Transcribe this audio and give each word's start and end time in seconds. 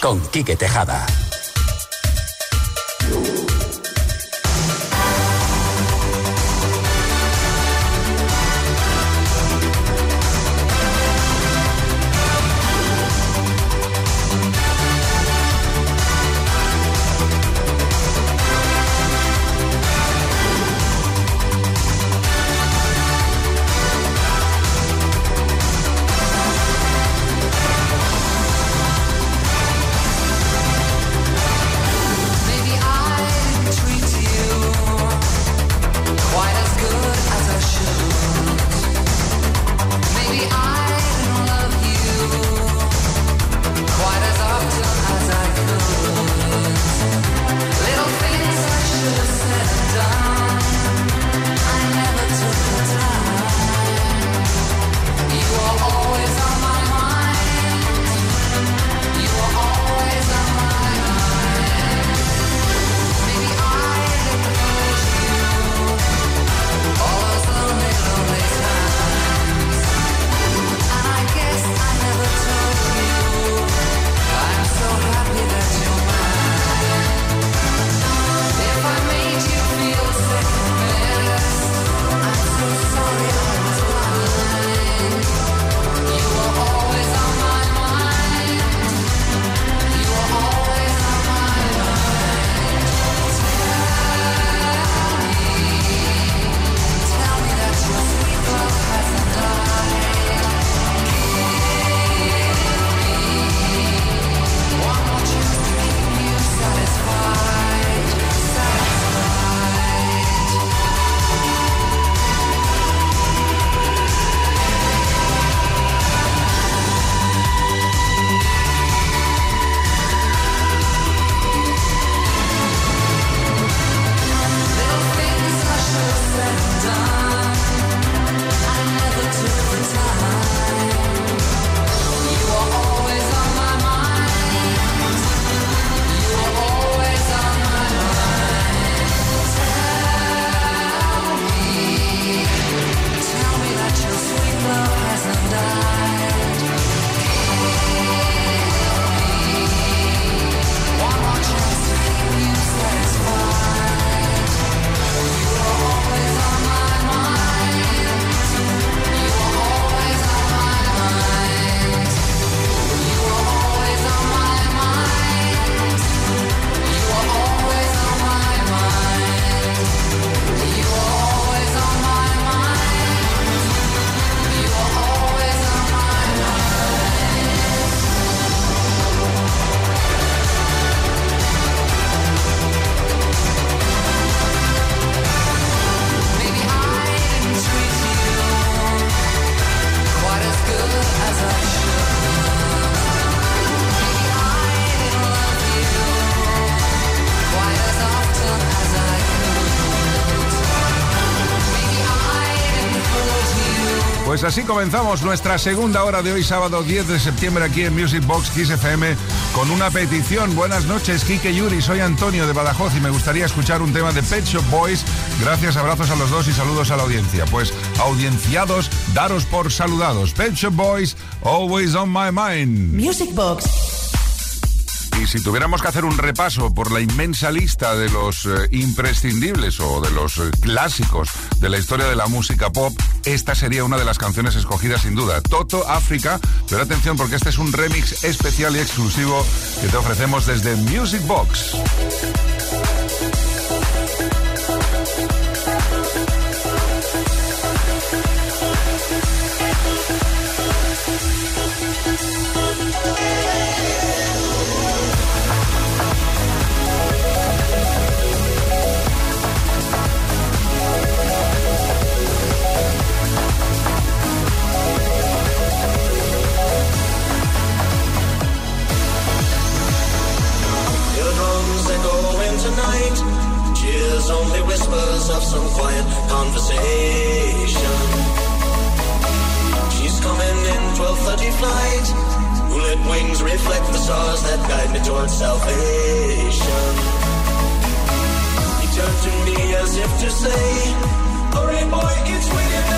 Con 0.00 0.20
Quique 0.30 0.56
Tejada. 0.56 1.06
Pues 204.40 204.56
así 204.56 204.62
comenzamos 204.62 205.22
nuestra 205.22 205.58
segunda 205.58 206.04
hora 206.04 206.22
de 206.22 206.30
hoy, 206.30 206.44
sábado 206.44 206.84
10 206.84 207.08
de 207.08 207.18
septiembre, 207.18 207.64
aquí 207.64 207.82
en 207.82 207.92
Music 207.92 208.24
Box 208.24 208.50
Kiss 208.50 208.70
FM, 208.70 209.16
con 209.52 209.68
una 209.68 209.90
petición. 209.90 210.54
Buenas 210.54 210.84
noches, 210.84 211.24
Kike 211.24 211.52
Yuri, 211.52 211.82
soy 211.82 211.98
Antonio 211.98 212.46
de 212.46 212.52
Badajoz 212.52 212.94
y 212.96 213.00
me 213.00 213.10
gustaría 213.10 213.46
escuchar 213.46 213.82
un 213.82 213.92
tema 213.92 214.12
de 214.12 214.22
Pet 214.22 214.44
Shop 214.44 214.62
Boys. 214.70 215.04
Gracias, 215.40 215.76
abrazos 215.76 216.10
a 216.10 216.14
los 216.14 216.30
dos 216.30 216.46
y 216.46 216.52
saludos 216.52 216.92
a 216.92 216.96
la 216.96 217.02
audiencia. 217.02 217.46
Pues, 217.46 217.74
audienciados, 217.98 218.88
daros 219.12 219.44
por 219.44 219.72
saludados. 219.72 220.32
Pet 220.34 220.54
Shop 220.54 220.72
Boys, 220.72 221.16
always 221.42 221.96
on 221.96 222.08
my 222.08 222.30
mind. 222.30 222.94
Music 222.94 223.34
Box 223.34 223.87
y 225.20 225.26
si 225.26 225.42
tuviéramos 225.42 225.82
que 225.82 225.88
hacer 225.88 226.04
un 226.04 226.16
repaso 226.16 226.72
por 226.72 226.92
la 226.92 227.00
inmensa 227.00 227.50
lista 227.50 227.96
de 227.96 228.08
los 228.10 228.46
eh, 228.46 228.68
imprescindibles 228.72 229.80
o 229.80 230.00
de 230.00 230.10
los 230.10 230.38
eh, 230.38 230.50
clásicos 230.60 231.30
de 231.60 231.68
la 231.68 231.78
historia 231.78 232.06
de 232.06 232.16
la 232.16 232.26
música 232.26 232.70
pop, 232.70 232.92
esta 233.24 233.54
sería 233.54 233.84
una 233.84 233.96
de 233.96 234.04
las 234.04 234.18
canciones 234.18 234.54
escogidas 234.54 235.02
sin 235.02 235.14
duda. 235.14 235.40
Toto 235.40 235.88
África, 235.88 236.40
pero 236.68 236.82
atención 236.82 237.16
porque 237.16 237.36
este 237.36 237.48
es 237.48 237.58
un 237.58 237.72
remix 237.72 238.24
especial 238.24 238.76
y 238.76 238.80
exclusivo 238.80 239.44
que 239.80 239.88
te 239.88 239.96
ofrecemos 239.96 240.46
desde 240.46 240.76
Music 240.76 241.22
Box. 241.26 241.76
Of 274.30 275.42
some 275.42 275.66
quiet 275.70 276.04
conversation. 276.28 277.98
She's 279.96 280.20
coming 280.20 280.58
in 280.74 280.82
12:30 281.00 281.50
flight. 281.60 282.06
Moonlit 282.68 283.00
wings 283.10 283.42
reflect 283.42 283.86
the 283.92 283.98
stars 283.98 284.40
that 284.42 284.60
guide 284.68 284.90
me 284.92 285.00
towards 285.08 285.32
salvation. 285.32 286.92
He 288.80 288.86
turned 288.96 289.20
to 289.26 289.32
me 289.46 289.58
as 289.82 289.96
if 290.04 290.10
to 290.22 290.30
say, 290.42 290.66
"Hurry, 291.54 291.84
boy, 291.94 292.14
it's 292.34 292.48
waiting 292.54 292.97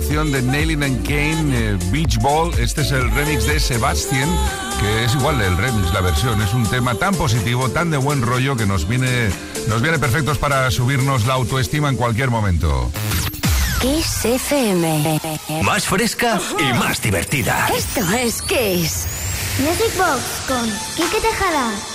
De 0.00 0.42
Nailing 0.42 0.82
and 0.82 1.06
Kane, 1.06 1.56
eh, 1.56 1.78
Beach 1.92 2.18
Ball. 2.18 2.52
Este 2.58 2.80
es 2.80 2.90
el 2.90 3.08
remix 3.12 3.46
de 3.46 3.60
Sebastian, 3.60 4.28
que 4.80 5.04
es 5.04 5.14
igual 5.14 5.40
el 5.40 5.56
remix, 5.56 5.92
la 5.92 6.00
versión. 6.00 6.42
Es 6.42 6.52
un 6.52 6.66
tema 6.68 6.96
tan 6.96 7.14
positivo, 7.14 7.68
tan 7.68 7.92
de 7.92 7.96
buen 7.96 8.20
rollo, 8.20 8.56
que 8.56 8.66
nos 8.66 8.88
viene, 8.88 9.30
nos 9.68 9.82
viene 9.82 10.00
perfectos 10.00 10.38
para 10.38 10.68
subirnos 10.72 11.26
la 11.26 11.34
autoestima 11.34 11.90
en 11.90 11.96
cualquier 11.96 12.30
momento. 12.30 12.90
Kiss 13.80 14.24
FM. 14.24 15.20
Más 15.62 15.84
fresca 15.84 16.40
y 16.58 16.76
más 16.76 17.00
divertida. 17.00 17.68
Esto 17.72 18.00
es 18.14 18.42
Kiss. 18.42 19.06
Music 19.60 19.96
Box 19.96 20.22
con 20.48 20.68
Kike 20.96 21.20
Tejada. 21.20 21.93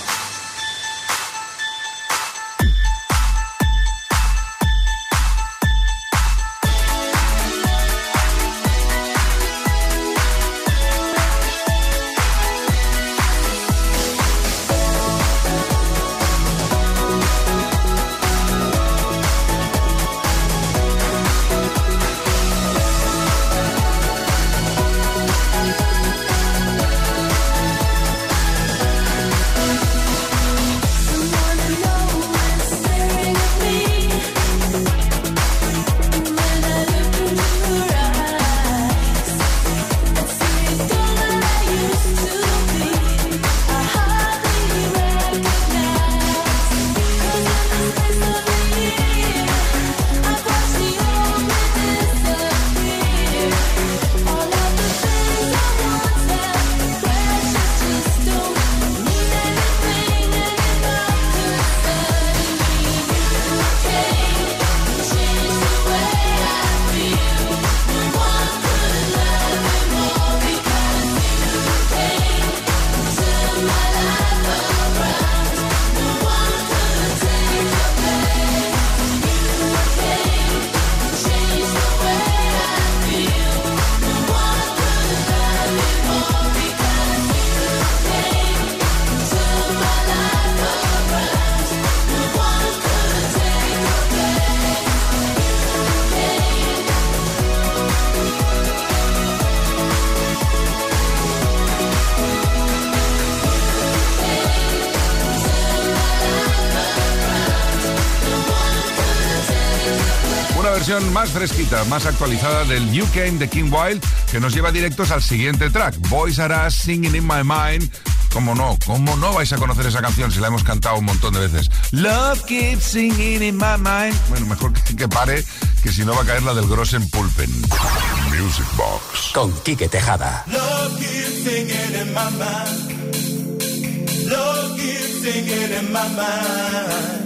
Más 110.98 111.30
fresquita, 111.30 111.84
más 111.84 112.04
actualizada 112.04 112.64
del 112.64 113.00
UK 113.00 113.38
de 113.38 113.48
King 113.48 113.70
Wild, 113.70 114.04
que 114.28 114.40
nos 114.40 114.52
lleva 114.52 114.72
directos 114.72 115.12
al 115.12 115.22
siguiente 115.22 115.70
track, 115.70 115.96
Boys 116.08 116.40
Are 116.40 116.66
Us 116.66 116.74
Singing 116.74 117.14
in 117.14 117.24
My 117.24 117.44
Mind. 117.44 117.88
¿Cómo 118.32 118.56
no? 118.56 118.76
¿Cómo 118.84 119.14
no 119.16 119.32
vais 119.32 119.52
a 119.52 119.56
conocer 119.56 119.86
esa 119.86 120.00
canción 120.00 120.32
si 120.32 120.40
la 120.40 120.48
hemos 120.48 120.64
cantado 120.64 120.98
un 120.98 121.04
montón 121.04 121.32
de 121.34 121.46
veces? 121.46 121.70
Love 121.92 122.44
keeps 122.44 122.82
singing 122.82 123.42
in 123.42 123.56
my 123.56 123.76
mind. 123.78 124.16
Bueno, 124.30 124.46
mejor 124.46 124.72
que, 124.72 125.08
pare, 125.08 125.44
que 125.82 125.92
si 125.92 126.04
no 126.04 126.12
va 126.14 126.22
a 126.22 126.24
caer 126.24 126.42
la 126.42 126.54
del 126.54 126.66
Grossen 126.66 127.08
Pulpen. 127.10 127.50
Music 128.30 128.66
Box. 128.76 129.30
Con 129.32 129.52
Quique 129.62 129.88
Tejada. 129.88 130.44
Love 130.48 130.98
keeps 130.98 131.44
singing 131.44 131.94
in 132.00 132.12
my 132.12 132.30
mind. 132.30 132.90
singing 135.22 135.72
in 135.72 135.92
my 135.92 136.08
mind. 136.16 137.19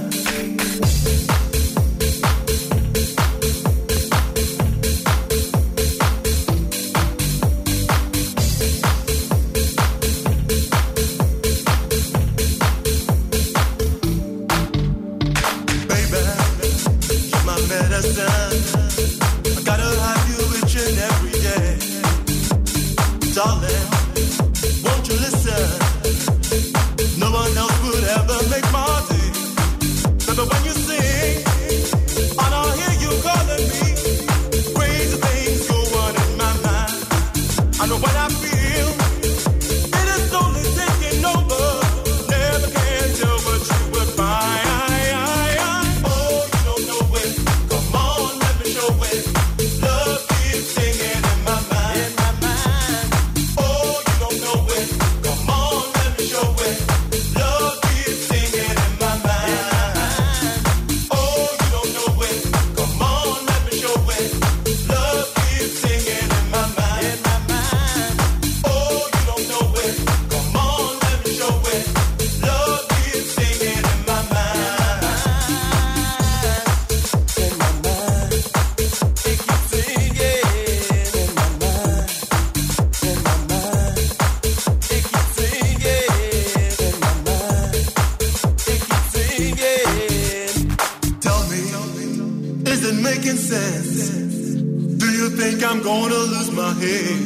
princess. 93.35 94.55
Do 95.03 95.07
you 95.11 95.29
think 95.31 95.64
I'm 95.64 95.83
gonna 95.83 96.23
lose 96.35 96.53
my 96.53 96.73
head? 96.83 97.19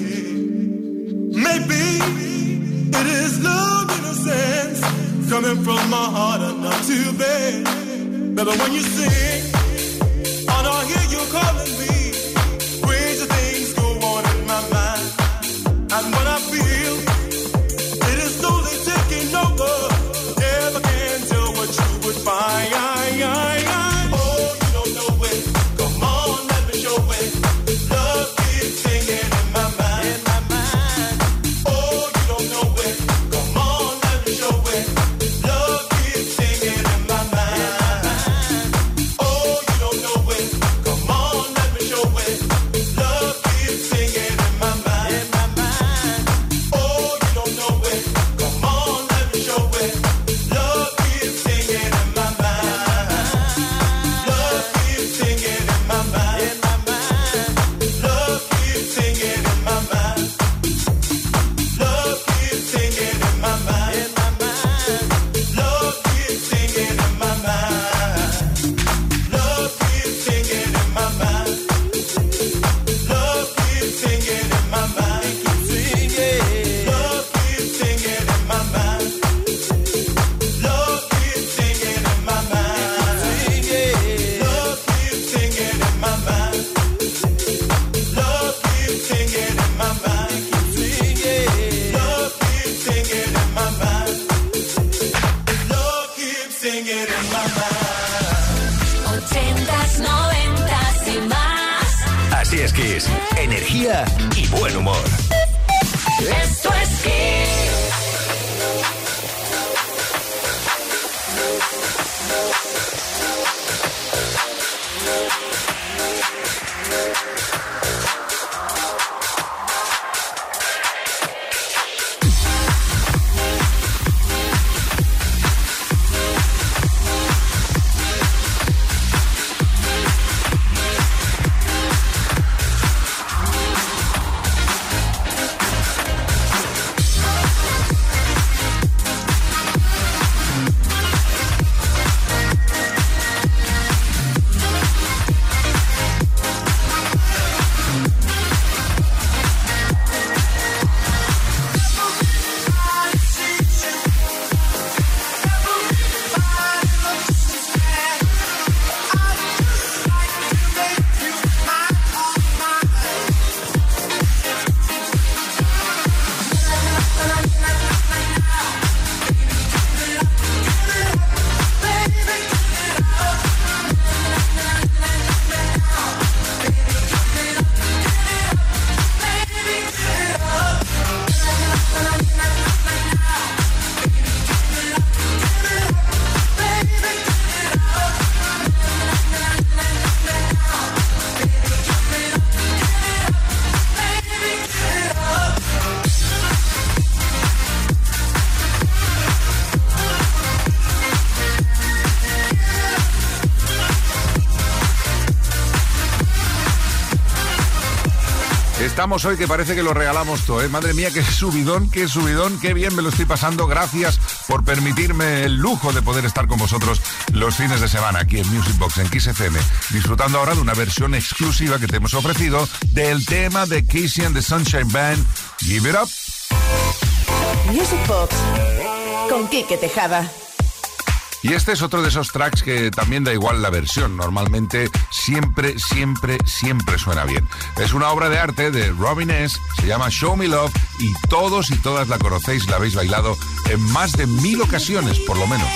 Maybe 1.46 1.84
it 2.98 3.06
is 3.22 3.42
love 3.44 3.90
in 3.98 4.04
a 4.04 4.14
sense 4.14 4.80
coming 5.28 5.62
from 5.62 5.90
my 5.90 6.06
heart 6.16 6.40
and 6.40 6.62
not 6.62 6.82
too 6.84 7.12
bad. 7.18 8.34
But 8.34 8.46
when 8.46 8.72
you 8.72 8.80
sing, 8.80 9.52
and 10.54 10.66
I 10.66 10.84
hear 10.90 11.04
you 11.14 11.22
calling 11.30 11.78
me. 11.78 11.97
Kiss, 102.72 103.08
energía 103.36 104.04
y 104.36 104.46
buen 104.48 104.76
humor. 104.76 104.96
Estamos 208.98 209.24
hoy 209.26 209.36
que 209.36 209.46
parece 209.46 209.76
que 209.76 209.82
lo 209.84 209.94
regalamos 209.94 210.40
todo, 210.44 210.60
¿eh? 210.60 210.68
Madre 210.68 210.92
mía, 210.92 211.08
qué 211.14 211.22
subidón, 211.22 211.88
qué 211.88 212.08
subidón, 212.08 212.58
qué 212.58 212.74
bien 212.74 212.96
me 212.96 213.00
lo 213.00 213.10
estoy 213.10 213.26
pasando. 213.26 213.68
Gracias 213.68 214.18
por 214.48 214.64
permitirme 214.64 215.44
el 215.44 215.54
lujo 215.54 215.92
de 215.92 216.02
poder 216.02 216.24
estar 216.24 216.48
con 216.48 216.58
vosotros 216.58 217.00
los 217.32 217.54
fines 217.54 217.80
de 217.80 217.86
semana 217.86 218.18
aquí 218.18 218.40
en 218.40 218.52
Music 218.52 218.76
Box, 218.76 218.98
en 218.98 219.08
Kiss 219.08 219.28
FM. 219.28 219.56
Disfrutando 219.90 220.40
ahora 220.40 220.56
de 220.56 220.62
una 220.62 220.74
versión 220.74 221.14
exclusiva 221.14 221.78
que 221.78 221.86
te 221.86 221.98
hemos 221.98 222.12
ofrecido 222.12 222.68
del 222.88 223.24
tema 223.24 223.66
de 223.66 223.86
Casey 223.86 224.24
and 224.24 224.34
the 224.34 224.42
Sunshine 224.42 224.90
Band, 224.90 225.24
Give 225.60 225.88
It 225.88 225.94
Up. 225.94 226.10
Music 227.72 228.04
Box 228.08 228.34
con 229.30 229.46
Quique 229.46 229.76
Tejada. 229.76 230.28
Y 231.48 231.54
este 231.54 231.72
es 231.72 231.80
otro 231.80 232.02
de 232.02 232.08
esos 232.08 232.30
tracks 232.30 232.62
que 232.62 232.90
también 232.90 233.24
da 233.24 233.32
igual 233.32 233.62
la 233.62 233.70
versión. 233.70 234.18
Normalmente 234.18 234.90
siempre, 235.10 235.78
siempre, 235.78 236.36
siempre 236.44 236.98
suena 236.98 237.24
bien. 237.24 237.48
Es 237.78 237.94
una 237.94 238.10
obra 238.10 238.28
de 238.28 238.38
arte 238.38 238.70
de 238.70 238.90
Robin 238.90 239.30
S. 239.30 239.58
Se 239.80 239.86
llama 239.86 240.10
Show 240.10 240.36
Me 240.36 240.46
Love 240.46 240.74
y 240.98 241.10
todos 241.28 241.70
y 241.70 241.78
todas 241.78 242.08
la 242.08 242.18
conocéis, 242.18 242.66
la 242.66 242.76
habéis 242.76 242.94
bailado 242.94 243.34
en 243.70 243.80
más 243.92 244.12
de 244.12 244.26
mil 244.26 244.60
ocasiones, 244.60 245.18
por 245.20 245.38
lo 245.38 245.46
menos. 245.46 245.68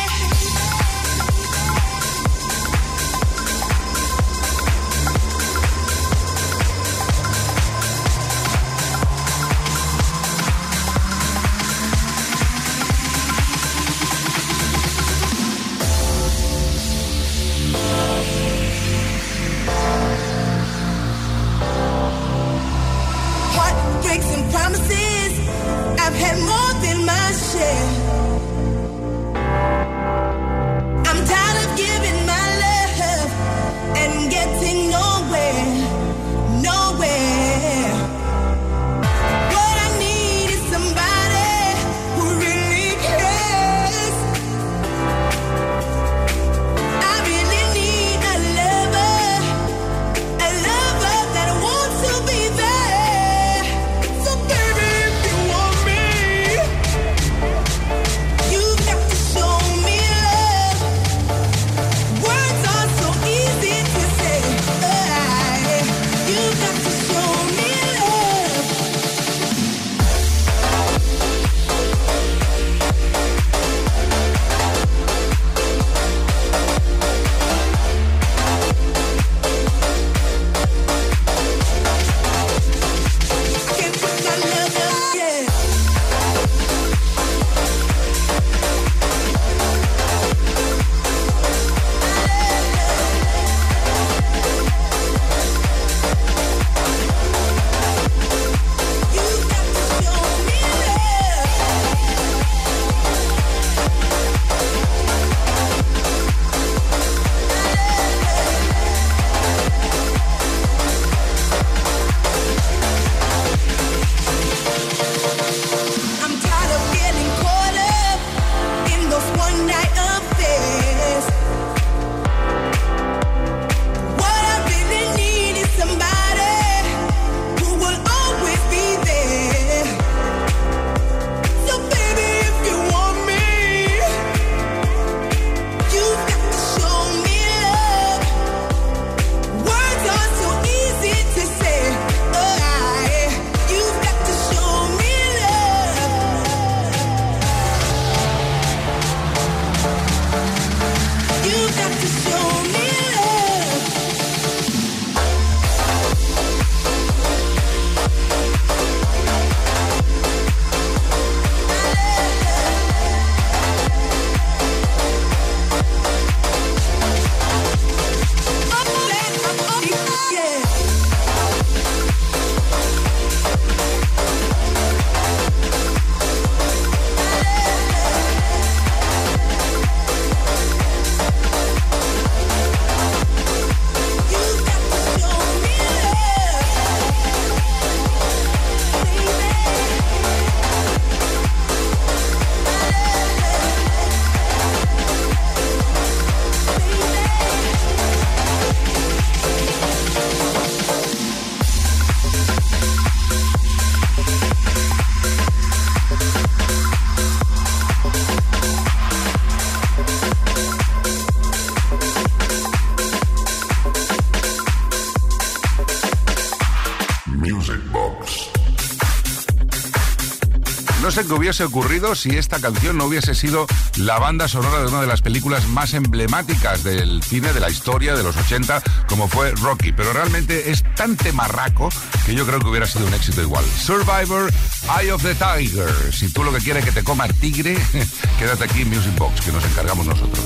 Que 221.21 221.35
hubiese 221.35 221.65
ocurrido 221.65 222.15
si 222.15 222.31
esta 222.31 222.59
canción 222.59 222.97
no 222.97 223.05
hubiese 223.05 223.35
sido 223.35 223.67
la 223.97 224.19
banda 224.19 224.49
sonora 224.49 224.81
de 224.81 224.87
una 224.87 225.03
de 225.03 225.07
las 225.07 225.21
películas 225.21 225.69
más 225.69 225.93
emblemáticas 225.93 226.83
del 226.85 227.23
cine 227.23 227.53
de 227.53 227.61
la 227.61 227.69
historia 227.69 228.15
de 228.15 228.23
los 228.23 228.35
80, 228.35 228.83
como 229.09 229.29
fue 229.29 229.51
Rocky. 229.53 229.93
Pero 229.93 230.15
realmente 230.15 230.71
es 230.71 230.83
tan 230.95 231.17
temarraco 231.17 231.91
que 232.25 232.35
yo 232.35 232.47
creo 232.47 232.61
que 232.61 232.69
hubiera 232.69 232.87
sido 232.87 233.07
un 233.07 233.13
éxito 233.13 233.43
igual. 233.43 233.65
Survivor, 233.77 234.51
Eye 234.99 235.13
of 235.13 235.23
the 235.23 235.35
Tiger. 235.35 235.93
Si 236.13 236.33
tú 236.33 236.45
lo 236.45 236.53
que 236.53 236.61
quieres 236.61 236.83
es 236.83 236.91
que 236.91 237.01
te 237.01 237.05
coma 237.05 237.27
el 237.27 237.35
tigre, 237.35 237.77
quédate 238.39 238.65
aquí 238.65 238.81
en 238.81 238.89
Music 238.89 239.15
Box, 239.19 239.43
que 239.43 239.53
nos 239.53 239.65
encargamos 239.65 240.07
nosotros. 240.07 240.43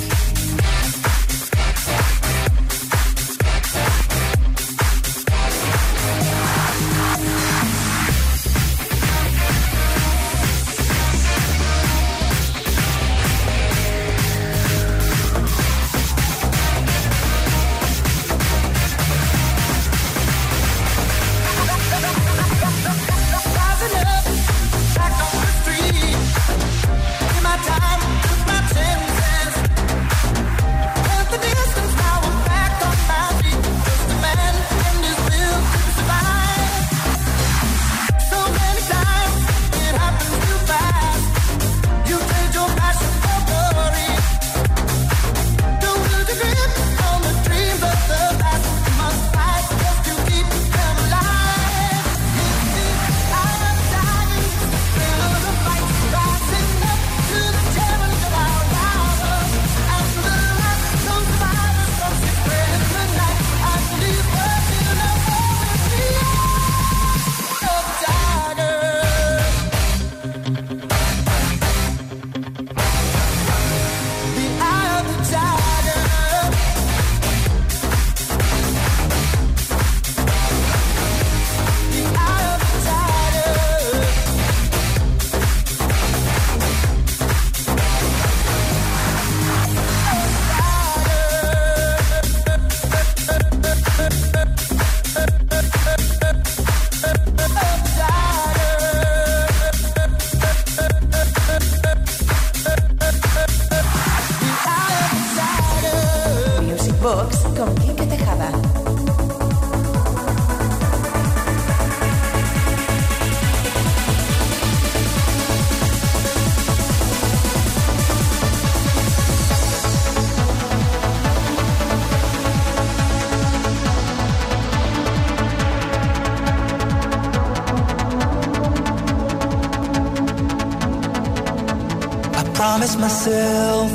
Myself. 133.07 133.93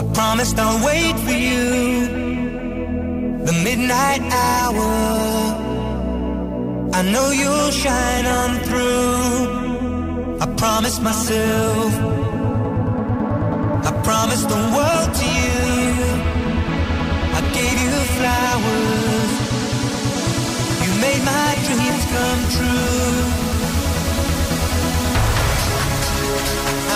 I 0.00 0.02
promised 0.14 0.56
I'll 0.56 0.80
wait 0.86 1.16
for 1.26 1.36
you. 1.48 1.64
The 3.48 3.54
midnight 3.66 4.22
hour. 4.46 4.90
I 6.98 7.00
know 7.12 7.28
you'll 7.40 7.72
shine 7.84 8.26
on 8.38 8.50
through. 8.66 10.38
I 10.44 10.46
promised 10.62 11.00
myself. 11.02 11.92
I 13.88 13.92
promised 14.08 14.48
the 14.54 14.62
world 14.76 15.10
to 15.20 15.26
you. 15.42 15.58
I 17.38 17.40
gave 17.58 17.78
you 17.84 17.94
flowers. 18.18 19.32
You 20.82 20.90
made 21.06 21.22
my 21.34 21.50
dreams 21.66 22.04
come 22.14 22.42
true. 22.56 23.47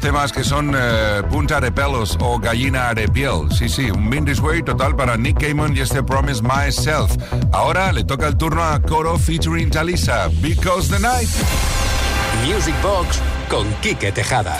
Temas 0.00 0.32
que 0.32 0.42
son 0.42 0.74
eh, 0.74 1.22
punta 1.30 1.60
de 1.60 1.70
pelos 1.70 2.16
o 2.20 2.38
gallina 2.38 2.94
de 2.94 3.08
piel. 3.08 3.50
Sí, 3.50 3.68
sí, 3.68 3.90
un 3.90 4.08
Mindy's 4.08 4.40
Way 4.40 4.62
total 4.62 4.96
para 4.96 5.16
Nick 5.16 5.40
Cayman 5.40 5.76
y 5.76 5.80
este 5.80 6.02
Promise 6.02 6.42
Myself. 6.42 7.16
Ahora 7.52 7.92
le 7.92 8.04
toca 8.04 8.26
el 8.26 8.36
turno 8.36 8.62
a 8.62 8.80
Coro 8.80 9.18
featuring 9.18 9.70
Talisa, 9.70 10.28
Because 10.40 10.88
the 10.88 10.98
Night. 10.98 11.28
Music 12.46 12.74
Box 12.82 13.20
con 13.48 13.66
Quique 13.80 14.12
Tejada. 14.12 14.58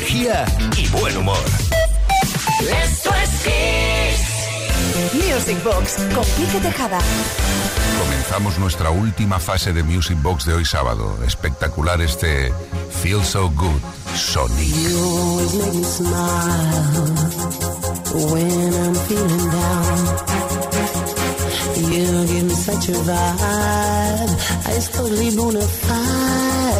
Energía 0.00 0.46
y 0.78 0.88
buen 0.88 1.14
humor. 1.14 1.36
Esto 2.60 3.10
es 3.22 3.30
Kiss. 3.44 4.22
Music 5.12 5.62
Box 5.62 5.96
con 6.14 6.24
Quique 6.24 6.58
Tejada. 6.62 6.98
Comenzamos 7.98 8.58
nuestra 8.58 8.90
última 8.90 9.38
fase 9.38 9.74
de 9.74 9.82
Music 9.82 10.16
Box 10.22 10.46
de 10.46 10.54
hoy 10.54 10.64
sábado. 10.64 11.18
Espectacular 11.26 12.00
este 12.00 12.50
Feel 13.02 13.22
So 13.22 13.50
Good, 13.50 13.82
Sonic. 14.16 14.68
You 14.68 14.98
always 14.98 15.54
make 15.54 15.74
me 15.74 15.84
smile 15.84 17.04
when 18.32 18.72
I'm 18.72 18.94
feeling 19.06 19.50
down. 19.50 19.98
You 21.76 22.26
give 22.26 22.44
me 22.44 22.54
such 22.54 22.88
a 22.88 22.92
vibe. 22.92 24.30
It's 24.76 24.88
totally 24.88 25.36
bona 25.36 25.60
fide. 25.60 26.70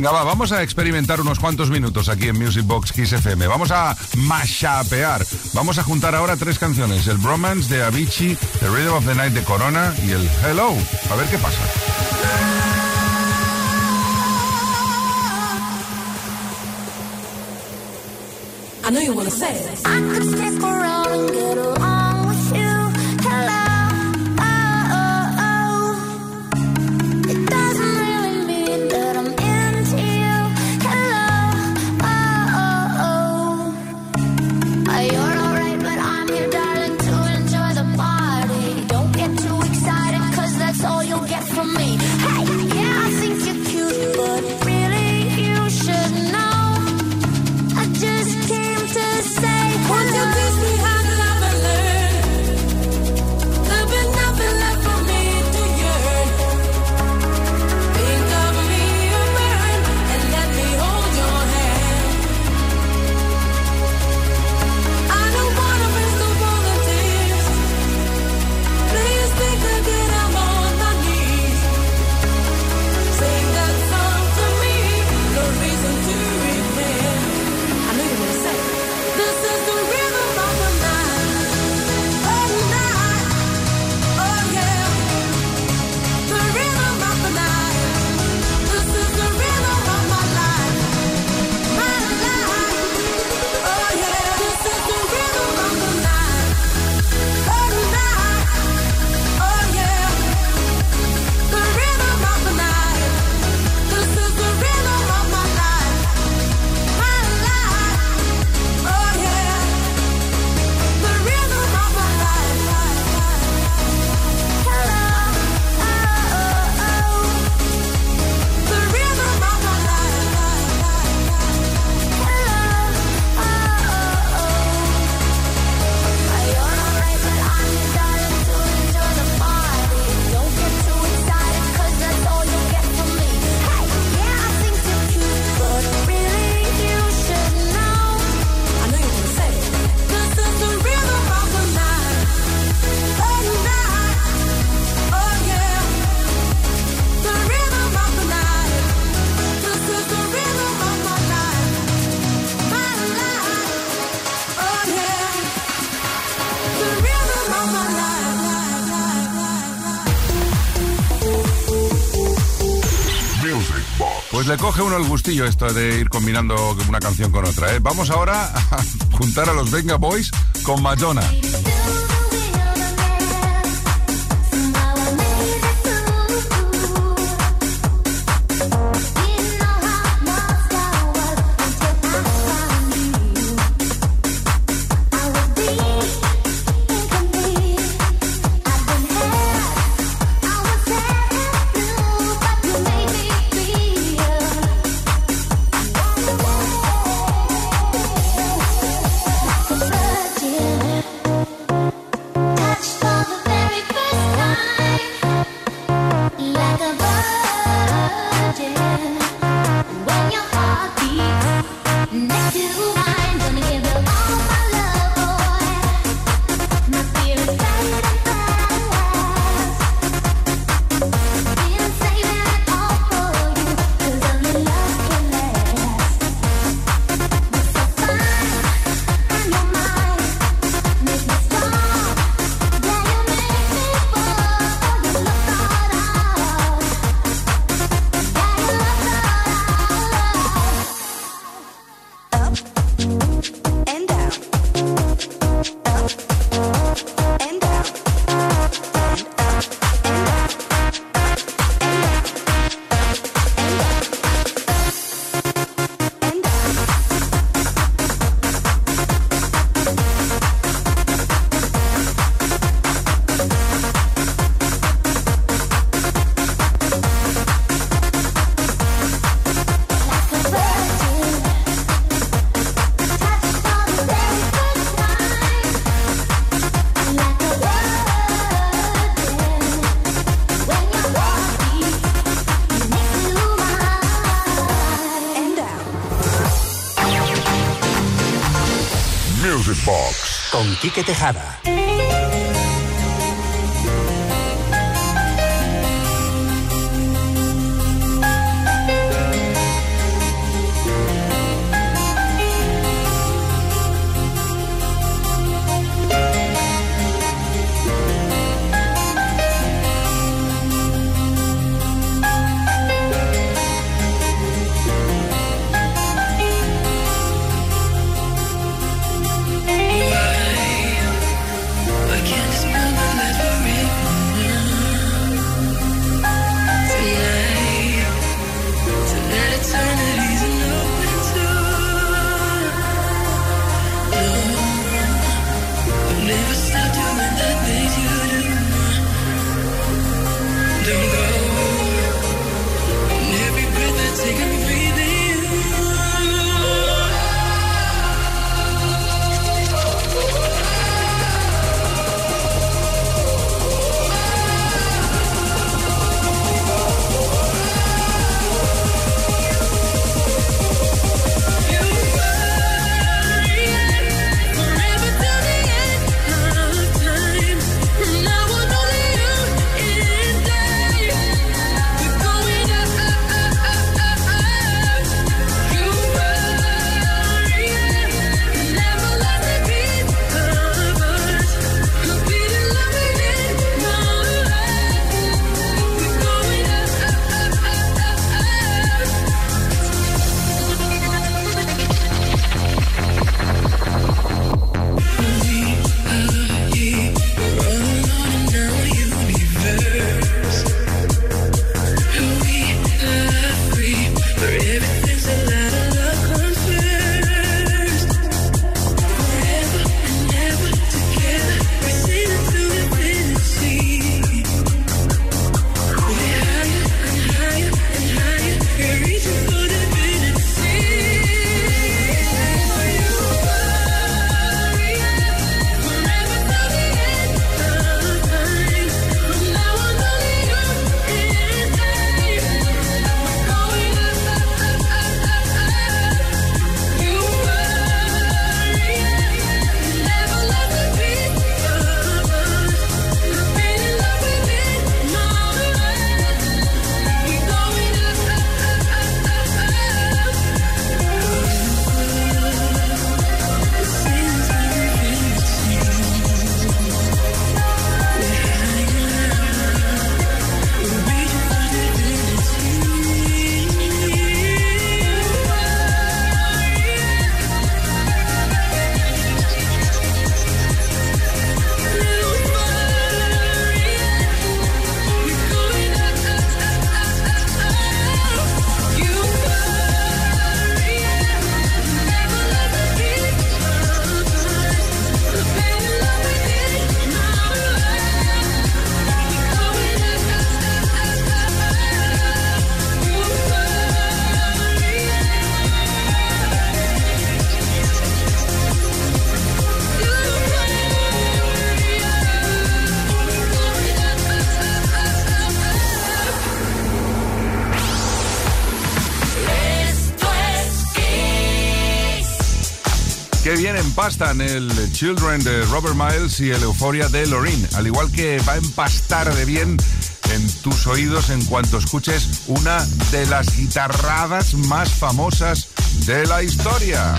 Venga, 0.00 0.12
va, 0.12 0.24
vamos 0.24 0.50
a 0.50 0.62
experimentar 0.62 1.20
unos 1.20 1.38
cuantos 1.38 1.68
minutos 1.68 2.08
aquí 2.08 2.28
en 2.28 2.38
Music 2.38 2.64
Box 2.64 2.90
Kiss 2.90 3.12
FM. 3.12 3.46
Vamos 3.46 3.70
a 3.70 3.94
mashapear. 4.16 5.26
Vamos 5.52 5.76
a 5.76 5.82
juntar 5.82 6.14
ahora 6.14 6.38
tres 6.38 6.58
canciones: 6.58 7.06
el 7.06 7.18
Bromance 7.18 7.74
de 7.74 7.82
Avicii, 7.82 8.34
The 8.60 8.68
Rhythm 8.70 8.94
of 8.94 9.04
the 9.04 9.14
Night 9.14 9.34
de 9.34 9.42
Corona 9.42 9.94
y 10.02 10.12
el 10.12 10.26
Hello. 10.42 10.70
A 11.10 11.16
ver 11.16 11.28
qué 11.28 11.36
pasa. 11.36 11.60
Pues 164.40 164.48
le 164.48 164.56
coge 164.56 164.80
uno 164.80 164.96
el 164.96 165.06
gustillo 165.06 165.44
esto 165.44 165.70
de 165.70 165.98
ir 165.98 166.08
combinando 166.08 166.74
una 166.88 166.98
canción 166.98 167.30
con 167.30 167.44
otra. 167.44 167.74
¿eh? 167.74 167.78
Vamos 167.78 168.08
ahora 168.08 168.46
a 168.54 168.82
juntar 169.18 169.50
a 169.50 169.52
los 169.52 169.70
Venga 169.70 169.96
Boys 169.96 170.30
con 170.64 170.82
Madonna. 170.82 171.20
Quique 290.80 291.04
Tejada. 291.04 291.59
Empastan 514.00 514.40
el 514.40 514.70
Children 514.92 515.44
de 515.44 515.62
Robert 515.66 515.94
Miles 515.94 516.40
y 516.40 516.50
el 516.50 516.62
Euphoria 516.62 517.06
de 517.10 517.26
Loreen. 517.26 517.68
Al 517.74 517.86
igual 517.86 518.10
que 518.10 518.38
va 518.48 518.54
a 518.54 518.56
empastar 518.56 519.34
de 519.34 519.44
bien 519.44 519.76
en 520.32 520.48
tus 520.62 520.86
oídos 520.86 521.28
en 521.28 521.44
cuanto 521.44 521.76
escuches 521.76 522.44
una 522.46 522.82
de 523.10 523.26
las 523.26 523.54
guitarradas 523.54 524.54
más 524.54 524.94
famosas 524.94 525.68
de 526.06 526.26
la 526.26 526.42
historia. 526.42 527.14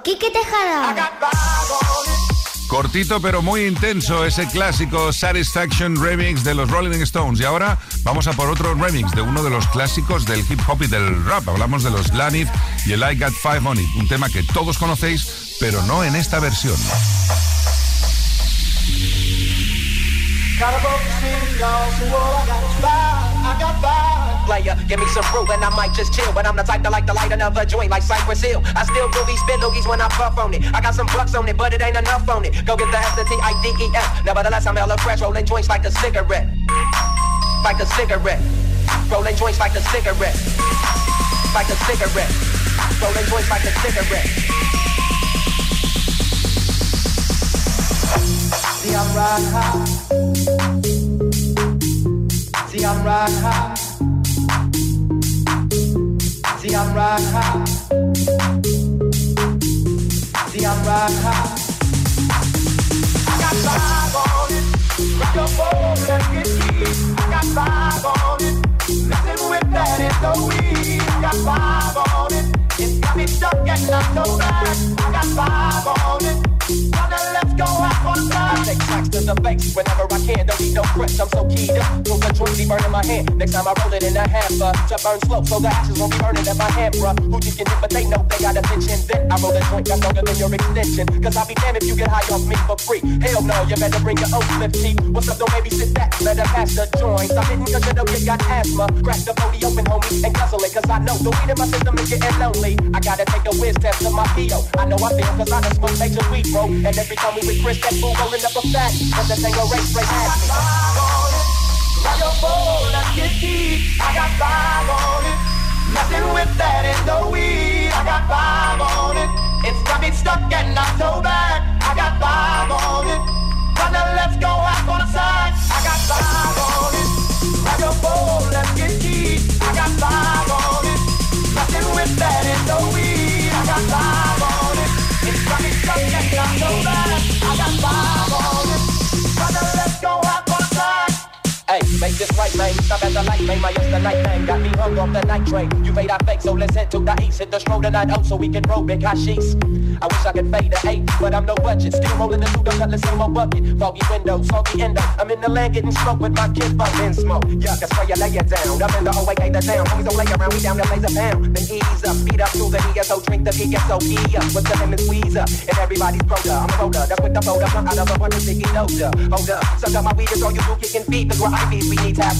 Con 0.00 0.02
Quique 0.02 0.30
Tejada. 0.30 1.10
Cortito 2.68 3.20
pero 3.20 3.42
muy 3.42 3.66
intenso 3.66 4.24
ese 4.24 4.46
clásico 4.46 5.12
Satisfaction 5.12 6.00
remix 6.00 6.44
de 6.44 6.54
los 6.54 6.70
Rolling 6.70 7.00
Stones. 7.02 7.40
Y 7.40 7.44
ahora 7.44 7.78
vamos 8.02 8.26
a 8.28 8.32
por 8.32 8.48
otro 8.48 8.74
remix 8.74 9.10
de 9.12 9.22
uno 9.22 9.42
de 9.42 9.50
los 9.50 9.66
clásicos 9.68 10.24
del 10.24 10.40
hip 10.40 10.60
hop 10.68 10.82
y 10.82 10.86
del 10.86 11.24
rap. 11.24 11.48
Hablamos 11.48 11.82
de 11.82 11.90
los 11.90 12.12
Lanith 12.14 12.48
y 12.86 12.92
el 12.92 13.00
I 13.00 13.18
Got 13.18 13.32
Five 13.32 13.62
on 13.64 13.78
It, 13.78 13.88
un 13.96 14.06
tema 14.06 14.28
que 14.28 14.42
todos 14.42 14.78
conocéis, 14.78 15.56
pero 15.58 15.82
no 15.82 16.04
en 16.04 16.14
esta 16.14 16.38
versión. 16.38 16.76
Got 20.60 20.74
Player, 24.50 24.74
give 24.88 24.98
me 24.98 25.06
some 25.06 25.22
fruit 25.30 25.46
and 25.54 25.62
I 25.62 25.70
might 25.76 25.94
just 25.94 26.12
chill. 26.12 26.32
But 26.34 26.44
I'm 26.44 26.56
the 26.56 26.64
type 26.64 26.82
to 26.82 26.90
like 26.90 27.06
to 27.06 27.14
light 27.14 27.30
another 27.30 27.64
joint 27.64 27.88
like 27.88 28.02
Cypress 28.02 28.42
Hill. 28.42 28.60
I 28.74 28.82
still 28.82 29.06
these 29.24 29.38
spit 29.38 29.60
loogies 29.60 29.86
when 29.88 30.00
I 30.00 30.08
puff 30.08 30.36
on 30.38 30.52
it. 30.52 30.64
I 30.74 30.80
got 30.80 30.92
some 30.92 31.06
bucks 31.06 31.36
on 31.36 31.46
it, 31.46 31.56
but 31.56 31.72
it 31.72 31.80
ain't 31.80 31.96
enough 31.96 32.28
on 32.28 32.44
it. 32.44 32.66
Go 32.66 32.76
get 32.76 32.90
the 32.90 32.98
S, 32.98 33.14
the. 33.14 33.22
Nevertheless, 34.26 34.66
I'm 34.66 34.74
hella 34.74 34.98
fresh, 34.98 35.20
rolling 35.20 35.46
joints 35.46 35.68
like 35.68 35.84
a 35.84 35.90
cigarette. 35.92 36.48
Like 37.62 37.78
a 37.78 37.86
cigarette. 37.86 38.42
Rolling 39.08 39.36
joints 39.36 39.60
like 39.60 39.76
a 39.76 39.80
cigarette. 39.94 40.34
Like 41.54 41.70
a 41.70 41.76
cigarette. 41.86 42.34
Rolling 42.98 43.26
joints 43.30 43.50
like 43.50 43.62
a 43.62 43.70
cigarette. 43.86 44.26
See, 48.82 48.94
I'm 48.98 49.14
rock 49.14 49.42
high. 49.54 49.86
See, 52.66 52.84
I'm 52.84 53.04
rock 53.06 53.30
high. 53.30 53.79
See, 56.70 56.76
I'm 56.76 56.94
I'm. 60.84 61.26
I 63.26 63.34
got 63.40 63.56
five 63.66 64.14
on 64.14 64.52
it. 64.52 64.64
Rock 65.18 65.34
get 66.32 66.46
deep. 66.46 66.94
I 67.18 67.26
got 67.28 67.46
five 67.46 68.04
on 68.06 68.38
it. 68.40 68.54
With. 69.50 69.64
I 71.00 71.20
got 71.20 71.34
five 71.34 71.96
on 71.96 72.32
it. 72.34 72.46
It's 72.78 72.98
got 73.00 73.16
me 73.16 73.26
stuck 73.26 73.68
and 73.68 73.90
I'm. 73.90 74.16
I 75.00 75.10
got 75.10 75.24
five 75.24 75.86
on 75.88 76.24
it. 76.24 76.49
Take 77.60 78.80
tracks 78.88 79.08
to 79.10 79.20
the 79.20 79.34
base 79.42 79.76
whenever 79.76 80.08
I 80.08 80.18
can. 80.24 80.46
Don't 80.46 80.60
need 80.60 80.72
no 80.72 80.82
press, 80.96 81.20
I'm 81.20 81.28
so 81.28 81.44
keyed 81.44 81.76
up. 81.76 82.04
Till 82.04 82.16
the 82.16 82.32
joint 82.32 82.56
be 82.56 82.64
burning 82.64 82.90
my 82.90 83.04
hand. 83.04 83.36
Next 83.36 83.52
time 83.52 83.68
I 83.68 83.74
roll 83.84 83.92
it 83.92 84.02
in 84.02 84.16
a 84.16 84.24
hamper 84.24 84.72
to 84.72 84.96
burn 85.04 85.20
slow, 85.28 85.44
so 85.44 85.60
the 85.60 85.68
ashes 85.68 86.00
won't 86.00 86.12
be 86.12 86.18
burning 86.24 86.46
at 86.48 86.56
my 86.56 86.70
hand, 86.72 86.94
bruh. 86.96 87.12
Who 87.20 87.36
you 87.44 87.52
can 87.52 87.68
hit, 87.68 87.78
but 87.80 87.90
they 87.90 88.08
know 88.08 88.24
they 88.32 88.40
got 88.40 88.56
attention. 88.56 88.96
Then 89.04 89.28
I 89.28 89.36
roll 89.44 89.52
a 89.52 89.60
joint 89.68 89.84
that's 89.84 90.00
longer 90.00 90.24
than 90.24 90.36
your 90.40 90.48
extension. 90.48 91.04
Cause 91.20 91.36
I'll 91.36 91.44
be 91.44 91.54
damned 91.60 91.76
if 91.76 91.84
you 91.84 91.96
get 91.96 92.08
high 92.08 92.24
off 92.32 92.44
me 92.48 92.56
for 92.64 92.80
free. 92.80 93.04
Hell 93.20 93.44
no, 93.44 93.56
you 93.68 93.76
better 93.76 94.00
bring 94.00 94.16
your 94.16 94.32
own 94.32 94.46
slip 94.56 94.72
cheap. 94.72 94.96
What's 95.12 95.28
up, 95.28 95.36
don't 95.36 95.52
maybe 95.52 95.68
sit 95.68 95.92
back, 95.92 96.16
better 96.24 96.48
pass 96.48 96.72
the 96.72 96.88
joint. 96.96 97.28
I'm 97.36 97.44
hitting 97.44 97.68
cause 97.68 97.84
you 97.84 97.92
know 97.92 98.06
you 98.08 98.24
got 98.24 98.40
asthma. 98.48 98.88
Crack 99.04 99.20
the 99.28 99.36
body 99.36 99.60
open, 99.68 99.84
homie, 99.84 100.24
and 100.24 100.32
guzzle 100.32 100.64
it. 100.64 100.72
Cause 100.72 100.88
I 100.88 100.98
know 101.04 101.16
the 101.20 101.28
weed 101.28 101.52
in 101.52 101.58
my 101.60 101.68
system 101.68 101.92
is 102.00 102.08
getting 102.08 102.36
lonely. 102.40 102.80
I 102.96 103.00
gotta 103.04 103.28
take 103.28 103.44
a 103.44 103.54
whiz 103.60 103.76
test 103.76 104.00
to 104.00 104.10
my 104.10 104.24
PO. 104.32 104.64
I 104.80 104.88
know 104.88 104.96
I 104.96 105.12
feel 105.12 105.32
cause 105.36 105.52
I 105.52 105.60
done 105.60 105.74
smoked 105.76 105.98
major 106.00 106.24
weed, 106.32 106.46
bro. 106.54 106.64
And 106.70 106.96
every 106.96 107.16
time 107.20 107.36
we 107.36 107.42
with 107.50 107.62
Chris, 107.62 107.78
that 107.82 107.94
fool 107.98 108.14
rolling 108.22 108.44
up 108.46 108.54
a 108.54 108.62
fat. 108.70 108.94
But 109.10 109.26
the 109.26 109.34
thing 109.34 109.54
go 109.54 109.66
race 109.66 109.90
straight 109.90 110.06
at 110.06 110.38
me. 110.38 110.46
Grab 112.02 112.18
your 112.22 112.34
bowl, 112.38 112.86
let's 112.94 113.10
get 113.18 113.32
deep. 113.42 113.98
I 113.98 114.14
got 114.14 114.30
five 114.38 114.86
on 114.86 115.22
it. 115.26 115.38
Messing 115.90 116.26
with 116.30 116.52
that 116.62 116.82
is 116.86 117.00
the 117.02 117.18
weed. 117.26 117.90
I 117.90 118.02
got 118.06 118.22
five 118.30 118.78
on 118.78 119.18
it. 119.18 119.30
It's 119.66 119.82
got 119.82 119.98
me 120.00 120.10
stuck 120.14 120.46
and 120.46 120.74
not 120.74 120.94
so 120.94 121.18
bad. 121.20 121.66
I 121.82 121.90
got 121.98 122.14
five 122.22 122.70
on 122.70 123.04
it. 123.10 123.22
Brother, 123.74 124.04
let's 124.14 124.36
go 124.38 124.52
out 124.54 124.86
on 124.86 124.98
the 125.02 125.08
side. 125.10 125.52
I 125.74 125.78
got 125.82 125.98
five 126.06 126.54
on 126.54 126.84
it. 126.86 126.89
Man. 142.56 142.72
Stop 142.84 143.04
at 143.04 143.12
the 143.12 143.22
light, 143.22 143.42
man. 143.42 143.60
My 143.60 143.72
the 143.72 143.98
night 143.98 144.24
thing 144.24 144.46
got 144.46 144.60
me 144.60 144.68
hung 144.70 144.98
off 144.98 145.12
the 145.12 145.22
night 145.22 145.46
train. 145.46 145.84
You 145.84 145.92
made 145.92 146.10
our 146.10 146.18
fake, 146.24 146.40
so 146.40 146.52
let's 146.52 146.74
head 146.74 146.90
to 146.92 146.98
the 146.98 147.14
east. 147.22 147.38
Hit 147.38 147.50
the 147.50 147.58
stroll 147.58 147.82
tonight, 147.82 148.08
oh, 148.10 148.22
so 148.22 148.36
we 148.36 148.48
can 148.48 148.62
roll 148.64 148.82
big 148.82 149.02
hot. 149.02 149.18
I 149.18 150.06
wish 150.06 150.24
I 150.24 150.32
could 150.32 150.50
fade 150.50 150.72
to 150.72 150.88
eight, 150.88 151.04
but 151.20 151.34
I'm 151.34 151.44
no 151.44 151.54
budget. 151.56 151.94
Still 151.94 152.16
rolling 152.16 152.40
the 152.40 152.46
two, 152.46 152.62
don't 152.62 152.78
cut 152.78 152.90
the 152.90 152.98
same 152.98 153.18
bucket. 153.18 153.78
Foggy 153.78 154.00
windows, 154.10 154.48
foggy 154.48 154.82
endo. 154.82 155.02
I'm 155.18 155.30
in 155.30 155.40
the 155.40 155.48
land 155.48 155.74
getting 155.74 155.92
smoked 155.92 156.20
with 156.22 156.32
my 156.32 156.48
kid, 156.48 156.76
bump 156.76 156.94
in 157.00 157.12
smoke. 157.12 157.44
Yuck, 157.44 157.82
I 157.82 157.86
spray 157.86 158.06
you, 158.08 158.16
lay 158.16 158.32
it 158.32 158.48
down. 158.48 158.82
Up 158.82 158.94
in 158.96 159.04
the 159.04 159.12
OAK, 159.12 159.52
the 159.52 159.60
down. 159.60 159.86
Homies 159.86 160.04
don't 160.08 160.16
lay 160.16 160.24
around, 160.32 160.52
we 160.54 160.60
down 160.60 160.76
to 160.78 160.86
blaze 160.88 161.04
a 161.04 161.12
pound. 161.12 161.56
Then 161.56 161.64
ease 161.68 162.04
up, 162.04 162.16
speed 162.16 162.40
up 162.40 162.50
to 162.56 162.64
the 162.70 162.80
ESO, 162.96 163.20
drink 163.20 163.44
the 163.44 163.52
ESO, 163.52 163.96
E 164.08 164.16
up. 164.36 164.48
With 164.54 164.64
the 164.64 164.76
lemon 164.80 164.98
squeeze 164.98 165.36
up, 165.36 165.48
and 165.48 165.78
everybody's 165.78 166.22
broda. 166.22 166.64
I'm 166.64 166.70
a 166.70 166.76
roller, 166.80 167.04
that's 167.04 167.20
with 167.20 167.34
the 167.34 167.42
folder. 167.42 167.68
I'm 167.68 167.88
out 167.88 167.98
of 167.98 168.08
a 168.08 168.24
of 168.24 168.40
sticky 168.40 168.64
doja. 168.72 169.08
Hold 169.28 169.50
up, 169.50 169.64
suck 169.76 169.94
up 169.94 170.04
my 170.04 170.12
weed, 170.14 170.32
it's 170.32 170.42
all 170.42 170.52
you 170.52 170.64
do, 170.64 170.74
kicking 170.80 171.04
feet. 171.04 171.28
The 171.28 171.34
grindies, 171.36 171.90
we 171.90 171.96
need 172.00 172.16
my 172.16 172.39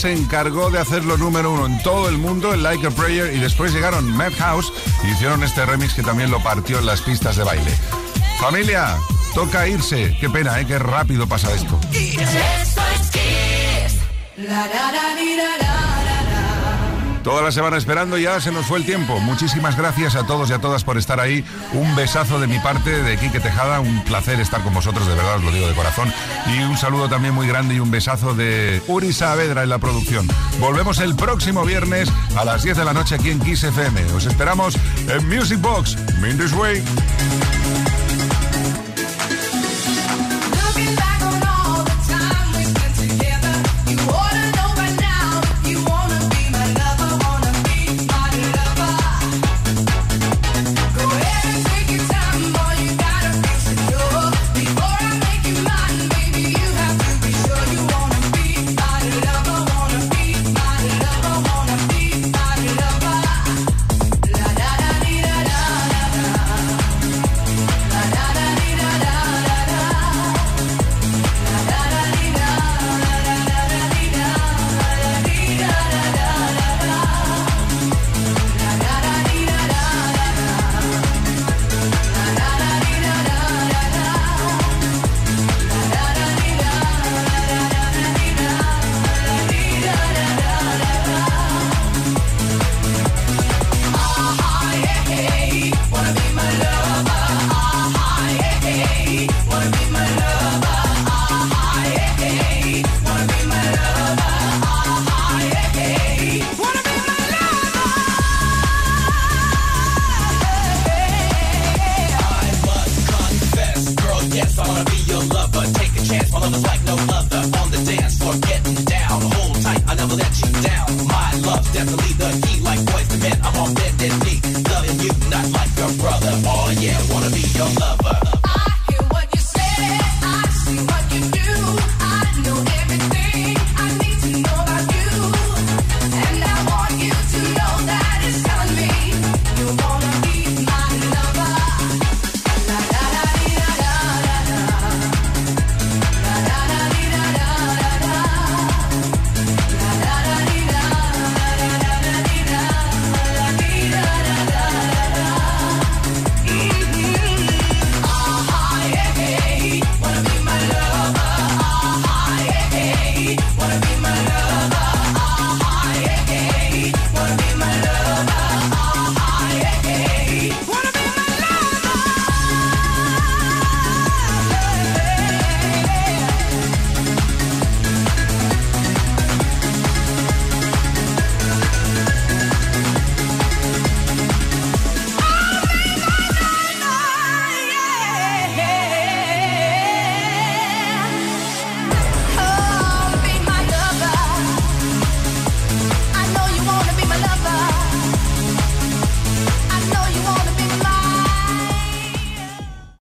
se 0.00 0.14
encargó 0.14 0.70
de 0.70 0.78
hacerlo 0.78 1.18
número 1.18 1.52
uno 1.52 1.66
en 1.66 1.82
todo 1.82 2.08
el 2.08 2.16
mundo, 2.16 2.54
en 2.54 2.62
Like 2.62 2.86
a 2.86 2.90
Prayer, 2.90 3.34
y 3.34 3.38
después 3.38 3.74
llegaron 3.74 4.10
Madhouse 4.10 4.72
y 5.04 5.10
hicieron 5.10 5.42
este 5.42 5.66
remix 5.66 5.92
que 5.92 6.02
también 6.02 6.30
lo 6.30 6.42
partió 6.42 6.78
en 6.78 6.86
las 6.86 7.02
pistas 7.02 7.36
de 7.36 7.44
baile. 7.44 7.70
Familia, 8.40 8.96
toca 9.34 9.68
irse. 9.68 10.16
Qué 10.18 10.30
pena, 10.30 10.58
¿eh? 10.58 10.66
Qué 10.66 10.78
rápido 10.78 11.26
pasa 11.26 11.52
esto. 11.52 11.78
Toda 17.22 17.42
la 17.42 17.52
semana 17.52 17.76
esperando 17.76 18.16
ya 18.16 18.40
se 18.40 18.50
nos 18.50 18.66
fue 18.66 18.78
el 18.78 18.86
tiempo. 18.86 19.20
Muchísimas 19.20 19.76
gracias 19.76 20.16
a 20.16 20.26
todos 20.26 20.48
y 20.48 20.54
a 20.54 20.58
todas 20.58 20.84
por 20.84 20.96
estar 20.96 21.20
ahí. 21.20 21.44
Un 21.74 21.94
besazo 21.94 22.40
de 22.40 22.46
mi 22.46 22.58
parte, 22.60 23.02
de 23.02 23.18
Quique 23.18 23.40
Tejada. 23.40 23.80
Un 23.80 24.02
placer 24.04 24.40
estar 24.40 24.62
con 24.62 24.72
vosotros, 24.72 25.06
de 25.06 25.14
verdad 25.14 25.36
os 25.36 25.44
lo 25.44 25.52
digo 25.52 25.68
de 25.68 25.74
corazón. 25.74 26.10
Y 26.46 26.62
un 26.62 26.78
saludo 26.78 27.08
también 27.08 27.34
muy 27.34 27.46
grande 27.46 27.74
y 27.74 27.80
un 27.80 27.90
besazo 27.90 28.34
de 28.34 28.82
Uri 28.88 29.12
Saavedra 29.12 29.62
en 29.62 29.68
la 29.68 29.78
producción. 29.78 30.26
Volvemos 30.58 30.98
el 30.98 31.14
próximo 31.14 31.64
viernes 31.64 32.10
a 32.36 32.44
las 32.44 32.62
10 32.62 32.78
de 32.78 32.84
la 32.84 32.94
noche 32.94 33.16
aquí 33.16 33.30
en 33.30 33.40
Kiss 33.40 33.64
FM. 33.64 34.02
Os 34.14 34.24
esperamos 34.24 34.76
en 35.06 35.28
Music 35.28 35.60
Box. 35.60 35.96
Mean 36.20 36.38
this 36.38 36.52
way. 36.52 36.82